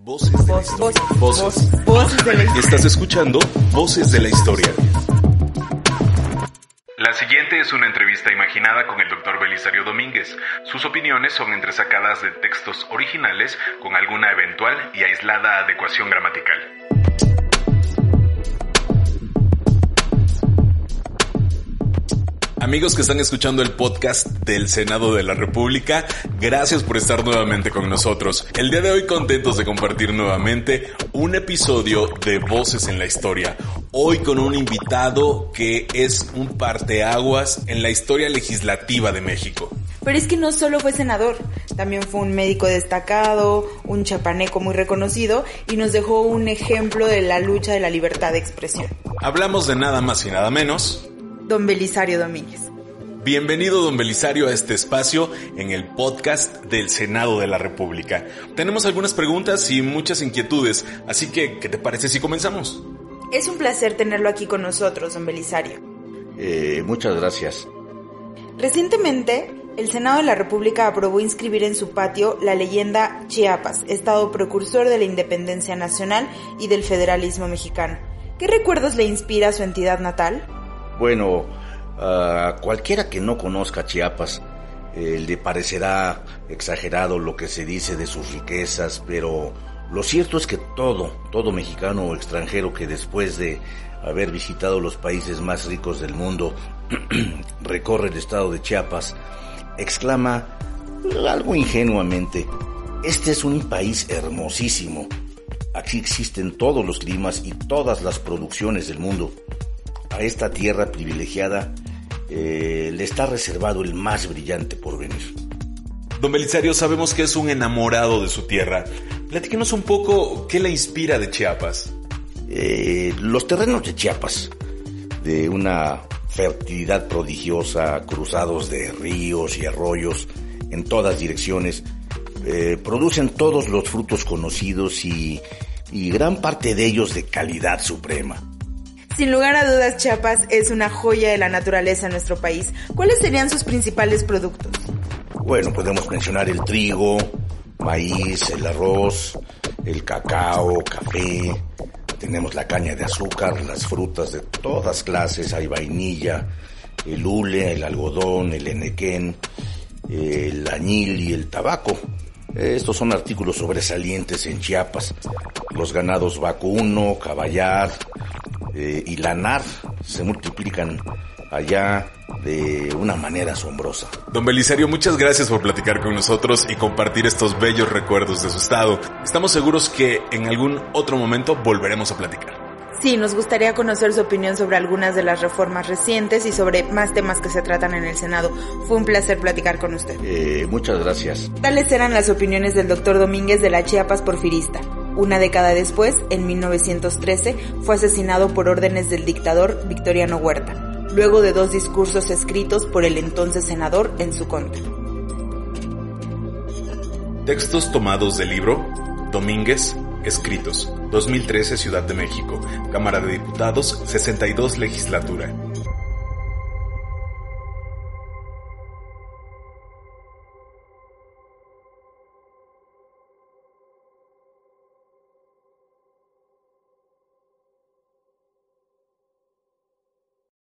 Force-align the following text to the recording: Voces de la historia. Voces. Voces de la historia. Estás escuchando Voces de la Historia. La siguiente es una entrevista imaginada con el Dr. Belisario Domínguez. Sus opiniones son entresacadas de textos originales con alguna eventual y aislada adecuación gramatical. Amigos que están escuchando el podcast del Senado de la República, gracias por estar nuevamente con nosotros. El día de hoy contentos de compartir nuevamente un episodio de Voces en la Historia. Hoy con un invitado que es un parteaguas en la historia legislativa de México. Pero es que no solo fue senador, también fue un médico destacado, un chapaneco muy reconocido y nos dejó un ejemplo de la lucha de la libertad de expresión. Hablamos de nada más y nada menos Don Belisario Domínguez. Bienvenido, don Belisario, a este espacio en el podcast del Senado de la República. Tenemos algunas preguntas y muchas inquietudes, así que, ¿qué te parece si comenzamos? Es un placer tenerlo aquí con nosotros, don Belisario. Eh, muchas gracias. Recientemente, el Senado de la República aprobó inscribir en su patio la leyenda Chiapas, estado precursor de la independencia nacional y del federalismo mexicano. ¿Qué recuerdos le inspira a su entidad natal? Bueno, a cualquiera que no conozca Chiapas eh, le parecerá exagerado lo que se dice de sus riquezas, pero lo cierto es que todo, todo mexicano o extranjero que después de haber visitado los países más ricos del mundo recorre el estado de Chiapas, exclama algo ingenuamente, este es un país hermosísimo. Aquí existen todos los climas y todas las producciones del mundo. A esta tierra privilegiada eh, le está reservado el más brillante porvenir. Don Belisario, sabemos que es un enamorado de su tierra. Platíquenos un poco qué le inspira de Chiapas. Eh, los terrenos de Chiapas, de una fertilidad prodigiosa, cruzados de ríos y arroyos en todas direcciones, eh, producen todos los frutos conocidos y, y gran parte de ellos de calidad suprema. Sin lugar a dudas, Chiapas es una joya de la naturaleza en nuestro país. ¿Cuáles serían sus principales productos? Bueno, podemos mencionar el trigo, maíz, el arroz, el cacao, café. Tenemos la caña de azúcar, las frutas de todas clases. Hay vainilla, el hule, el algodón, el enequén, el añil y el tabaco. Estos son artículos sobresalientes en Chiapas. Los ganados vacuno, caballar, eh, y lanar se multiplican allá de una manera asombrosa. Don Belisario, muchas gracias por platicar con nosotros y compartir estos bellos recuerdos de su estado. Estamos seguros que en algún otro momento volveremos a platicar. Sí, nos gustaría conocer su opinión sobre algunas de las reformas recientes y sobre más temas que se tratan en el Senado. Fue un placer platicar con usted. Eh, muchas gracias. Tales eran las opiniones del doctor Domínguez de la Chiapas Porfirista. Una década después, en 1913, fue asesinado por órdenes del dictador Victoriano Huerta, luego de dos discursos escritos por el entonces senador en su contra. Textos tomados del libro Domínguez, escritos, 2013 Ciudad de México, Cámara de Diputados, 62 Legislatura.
Voces 0.00 0.46
de 0.46 0.52
la 0.52 0.60
historia. 0.60 1.02
Voces. 1.18 1.84
Voces 1.84 2.24
de 2.24 2.34
la 2.34 2.44
historia. 2.44 2.60
Estás 2.60 2.84
escuchando 2.84 3.38
Voces 3.72 4.12
de 4.12 4.20
la 4.20 4.28
Historia. 4.28 4.72
La 6.96 7.12
siguiente 7.14 7.60
es 7.60 7.72
una 7.72 7.86
entrevista 7.86 8.32
imaginada 8.32 8.86
con 8.86 9.00
el 9.00 9.08
Dr. 9.08 9.40
Belisario 9.40 9.84
Domínguez. 9.84 10.36
Sus 10.64 10.84
opiniones 10.84 11.32
son 11.32 11.52
entresacadas 11.52 12.22
de 12.22 12.30
textos 12.30 12.86
originales 12.90 13.58
con 13.82 13.96
alguna 13.96 14.30
eventual 14.32 14.90
y 14.94 15.02
aislada 15.02 15.64
adecuación 15.64 16.08
gramatical. 16.10 16.77
Amigos 22.60 22.96
que 22.96 23.02
están 23.02 23.20
escuchando 23.20 23.62
el 23.62 23.70
podcast 23.70 24.26
del 24.26 24.68
Senado 24.68 25.14
de 25.14 25.22
la 25.22 25.34
República, 25.34 26.04
gracias 26.40 26.82
por 26.82 26.96
estar 26.96 27.24
nuevamente 27.24 27.70
con 27.70 27.88
nosotros. 27.88 28.48
El 28.56 28.70
día 28.72 28.80
de 28.80 28.90
hoy 28.90 29.06
contentos 29.06 29.56
de 29.56 29.64
compartir 29.64 30.12
nuevamente 30.12 30.92
un 31.12 31.36
episodio 31.36 32.08
de 32.24 32.40
Voces 32.40 32.88
en 32.88 32.98
la 32.98 33.06
Historia. 33.06 33.56
Hoy 33.92 34.18
con 34.18 34.40
un 34.40 34.56
invitado 34.56 35.52
que 35.52 35.86
es 35.94 36.32
un 36.34 36.58
parteaguas 36.58 37.62
en 37.68 37.80
la 37.80 37.90
historia 37.90 38.28
legislativa 38.28 39.12
de 39.12 39.20
México. 39.20 39.70
Pero 40.04 40.18
es 40.18 40.26
que 40.26 40.36
no 40.36 40.50
solo 40.50 40.80
fue 40.80 40.92
senador, 40.92 41.36
también 41.76 42.02
fue 42.02 42.22
un 42.22 42.32
médico 42.32 42.66
destacado, 42.66 43.68
un 43.84 44.02
chapaneco 44.02 44.58
muy 44.58 44.74
reconocido 44.74 45.44
y 45.70 45.76
nos 45.76 45.92
dejó 45.92 46.22
un 46.22 46.48
ejemplo 46.48 47.06
de 47.06 47.22
la 47.22 47.38
lucha 47.38 47.72
de 47.72 47.80
la 47.80 47.90
libertad 47.90 48.32
de 48.32 48.38
expresión. 48.38 48.88
Hablamos 49.20 49.68
de 49.68 49.76
nada 49.76 50.00
más 50.00 50.26
y 50.26 50.30
nada 50.30 50.50
menos 50.50 51.07
Don 51.48 51.66
Belisario 51.66 52.18
Domínguez. 52.18 52.60
Bienvenido, 53.24 53.80
don 53.80 53.96
Belisario, 53.96 54.48
a 54.48 54.52
este 54.52 54.74
espacio 54.74 55.30
en 55.56 55.70
el 55.70 55.86
podcast 55.86 56.62
del 56.64 56.90
Senado 56.90 57.40
de 57.40 57.46
la 57.46 57.56
República. 57.56 58.26
Tenemos 58.54 58.84
algunas 58.84 59.14
preguntas 59.14 59.70
y 59.70 59.80
muchas 59.80 60.20
inquietudes, 60.20 60.84
así 61.06 61.28
que, 61.28 61.58
¿qué 61.58 61.70
te 61.70 61.78
parece 61.78 62.08
si 62.08 62.20
comenzamos? 62.20 62.84
Es 63.32 63.48
un 63.48 63.56
placer 63.56 63.96
tenerlo 63.96 64.28
aquí 64.28 64.44
con 64.44 64.60
nosotros, 64.60 65.14
don 65.14 65.24
Belisario. 65.24 65.80
Eh, 66.36 66.82
muchas 66.86 67.16
gracias. 67.16 67.66
Recientemente, 68.58 69.50
el 69.78 69.90
Senado 69.90 70.18
de 70.18 70.24
la 70.24 70.34
República 70.34 70.86
aprobó 70.86 71.18
inscribir 71.18 71.64
en 71.64 71.74
su 71.74 71.92
patio 71.92 72.38
la 72.42 72.54
leyenda 72.54 73.24
Chiapas, 73.28 73.84
estado 73.88 74.32
precursor 74.32 74.86
de 74.90 74.98
la 74.98 75.04
independencia 75.04 75.76
nacional 75.76 76.28
y 76.60 76.68
del 76.68 76.84
federalismo 76.84 77.48
mexicano. 77.48 77.98
¿Qué 78.38 78.46
recuerdos 78.48 78.96
le 78.96 79.04
inspira 79.04 79.48
a 79.48 79.52
su 79.52 79.62
entidad 79.62 79.98
natal? 79.98 80.46
Bueno, 80.98 81.46
a 81.98 82.56
cualquiera 82.60 83.08
que 83.08 83.20
no 83.20 83.36
conozca 83.36 83.84
Chiapas 83.84 84.42
eh, 84.94 85.24
le 85.24 85.36
parecerá 85.36 86.24
exagerado 86.48 87.18
lo 87.18 87.36
que 87.36 87.48
se 87.48 87.64
dice 87.64 87.96
de 87.96 88.06
sus 88.06 88.32
riquezas, 88.32 89.02
pero 89.06 89.52
lo 89.92 90.02
cierto 90.02 90.38
es 90.38 90.46
que 90.46 90.58
todo, 90.76 91.12
todo 91.30 91.52
mexicano 91.52 92.04
o 92.04 92.14
extranjero 92.14 92.72
que 92.72 92.86
después 92.86 93.36
de 93.38 93.60
haber 94.02 94.30
visitado 94.30 94.80
los 94.80 94.96
países 94.96 95.40
más 95.40 95.66
ricos 95.66 96.00
del 96.00 96.14
mundo 96.14 96.54
recorre 97.62 98.08
el 98.08 98.16
estado 98.16 98.50
de 98.50 98.60
Chiapas, 98.60 99.14
exclama 99.76 100.46
algo 101.28 101.54
ingenuamente, 101.54 102.46
este 103.04 103.30
es 103.30 103.44
un 103.44 103.60
país 103.68 104.08
hermosísimo. 104.08 105.06
Aquí 105.74 105.98
existen 105.98 106.56
todos 106.56 106.84
los 106.84 106.98
climas 106.98 107.42
y 107.44 107.52
todas 107.52 108.02
las 108.02 108.18
producciones 108.18 108.88
del 108.88 108.98
mundo. 108.98 109.30
A 110.10 110.22
esta 110.22 110.50
tierra 110.50 110.90
privilegiada 110.90 111.74
eh, 112.30 112.90
le 112.94 113.04
está 113.04 113.26
reservado 113.26 113.82
el 113.82 113.94
más 113.94 114.28
brillante 114.28 114.76
porvenir. 114.76 115.34
Don 116.20 116.32
Belisario, 116.32 116.74
sabemos 116.74 117.14
que 117.14 117.22
es 117.22 117.36
un 117.36 117.48
enamorado 117.48 118.22
de 118.22 118.28
su 118.28 118.42
tierra. 118.42 118.84
Platíquenos 119.28 119.72
un 119.72 119.82
poco 119.82 120.48
qué 120.48 120.58
le 120.58 120.70
inspira 120.70 121.18
de 121.18 121.30
Chiapas. 121.30 121.92
Eh, 122.50 123.14
los 123.20 123.46
terrenos 123.46 123.82
de 123.84 123.94
Chiapas, 123.94 124.50
de 125.22 125.48
una 125.48 126.00
fertilidad 126.28 127.08
prodigiosa, 127.08 128.00
cruzados 128.06 128.68
de 128.70 128.90
ríos 128.92 129.58
y 129.58 129.66
arroyos 129.66 130.26
en 130.70 130.84
todas 130.84 131.18
direcciones, 131.18 131.84
eh, 132.44 132.78
producen 132.82 133.28
todos 133.28 133.68
los 133.68 133.88
frutos 133.88 134.24
conocidos 134.24 135.04
y, 135.04 135.40
y 135.92 136.10
gran 136.10 136.40
parte 136.40 136.74
de 136.74 136.86
ellos 136.86 137.14
de 137.14 137.24
calidad 137.24 137.80
suprema. 137.80 138.47
Sin 139.18 139.32
lugar 139.32 139.56
a 139.56 139.68
dudas, 139.68 139.96
Chiapas 139.96 140.46
es 140.48 140.70
una 140.70 140.88
joya 140.88 141.30
de 141.30 141.38
la 141.38 141.48
naturaleza 141.48 142.06
en 142.06 142.12
nuestro 142.12 142.36
país. 142.36 142.72
¿Cuáles 142.94 143.18
serían 143.18 143.50
sus 143.50 143.64
principales 143.64 144.22
productos? 144.22 144.70
Bueno, 145.44 145.72
podemos 145.72 146.08
mencionar 146.08 146.48
el 146.48 146.62
trigo, 146.62 147.18
maíz, 147.80 148.48
el 148.50 148.64
arroz, 148.64 149.36
el 149.84 150.04
cacao, 150.04 150.84
café. 150.84 151.52
Tenemos 152.20 152.54
la 152.54 152.68
caña 152.68 152.94
de 152.94 153.06
azúcar, 153.06 153.60
las 153.64 153.88
frutas 153.88 154.30
de 154.30 154.38
todas 154.38 155.02
clases. 155.02 155.52
Hay 155.52 155.66
vainilla, 155.66 156.46
el 157.04 157.26
hule, 157.26 157.72
el 157.72 157.82
algodón, 157.82 158.52
el 158.52 158.68
enequén, 158.68 159.34
el 160.08 160.68
añil 160.68 161.18
y 161.18 161.32
el 161.32 161.48
tabaco. 161.48 161.98
Estos 162.54 162.96
son 162.96 163.12
artículos 163.12 163.56
sobresalientes 163.56 164.46
en 164.46 164.60
Chiapas. 164.60 165.12
Los 165.70 165.92
ganados 165.92 166.38
vacuno, 166.38 167.18
caballar, 167.18 167.90
eh, 168.78 169.02
y 169.04 169.16
lanar 169.16 169.62
se 170.04 170.22
multiplican 170.22 171.00
allá 171.50 172.06
de 172.44 172.94
una 172.96 173.16
manera 173.16 173.54
asombrosa. 173.54 174.08
Don 174.32 174.44
Belisario, 174.44 174.86
muchas 174.86 175.16
gracias 175.16 175.48
por 175.48 175.60
platicar 175.60 176.00
con 176.00 176.14
nosotros 176.14 176.64
y 176.68 176.76
compartir 176.76 177.26
estos 177.26 177.58
bellos 177.58 177.90
recuerdos 177.90 178.44
de 178.44 178.50
su 178.50 178.58
estado. 178.58 179.00
Estamos 179.24 179.50
seguros 179.50 179.88
que 179.88 180.22
en 180.30 180.46
algún 180.46 180.80
otro 180.92 181.16
momento 181.16 181.56
volveremos 181.56 182.12
a 182.12 182.16
platicar. 182.16 182.68
Sí, 183.02 183.16
nos 183.16 183.34
gustaría 183.34 183.74
conocer 183.74 184.12
su 184.12 184.20
opinión 184.20 184.56
sobre 184.56 184.76
algunas 184.76 185.14
de 185.14 185.22
las 185.22 185.40
reformas 185.40 185.88
recientes 185.88 186.46
y 186.46 186.52
sobre 186.52 186.84
más 186.84 187.12
temas 187.14 187.40
que 187.40 187.48
se 187.48 187.62
tratan 187.62 187.94
en 187.94 188.04
el 188.04 188.16
Senado. 188.16 188.50
Fue 188.86 188.96
un 188.96 189.04
placer 189.04 189.38
platicar 189.38 189.78
con 189.78 189.94
usted. 189.94 190.18
Eh, 190.22 190.66
muchas 190.68 190.98
gracias. 190.98 191.50
Tales 191.60 191.90
eran 191.90 192.12
las 192.12 192.28
opiniones 192.28 192.74
del 192.74 192.88
doctor 192.88 193.18
Domínguez 193.18 193.60
de 193.60 193.70
la 193.70 193.84
Chiapas 193.84 194.22
Porfirista. 194.22 194.80
Una 195.18 195.40
década 195.40 195.74
después, 195.74 196.14
en 196.30 196.46
1913, 196.46 197.56
fue 197.82 197.96
asesinado 197.96 198.54
por 198.54 198.68
órdenes 198.68 199.10
del 199.10 199.24
dictador 199.24 199.82
Victoriano 199.88 200.36
Huerta, 200.36 201.08
luego 201.12 201.40
de 201.40 201.52
dos 201.52 201.72
discursos 201.72 202.30
escritos 202.30 202.86
por 202.86 203.04
el 203.04 203.18
entonces 203.18 203.64
senador 203.64 204.14
en 204.20 204.32
su 204.32 204.46
contra. 204.46 204.80
Textos 207.46 207.90
tomados 207.90 208.38
del 208.38 208.50
libro 208.50 208.86
Domínguez, 209.32 209.96
escritos, 210.24 210.88
2013 211.10 211.76
Ciudad 211.76 212.04
de 212.04 212.14
México, 212.14 212.60
Cámara 212.92 213.18
de 213.18 213.32
Diputados, 213.32 214.00
62 214.04 214.78
Legislatura. 214.78 215.52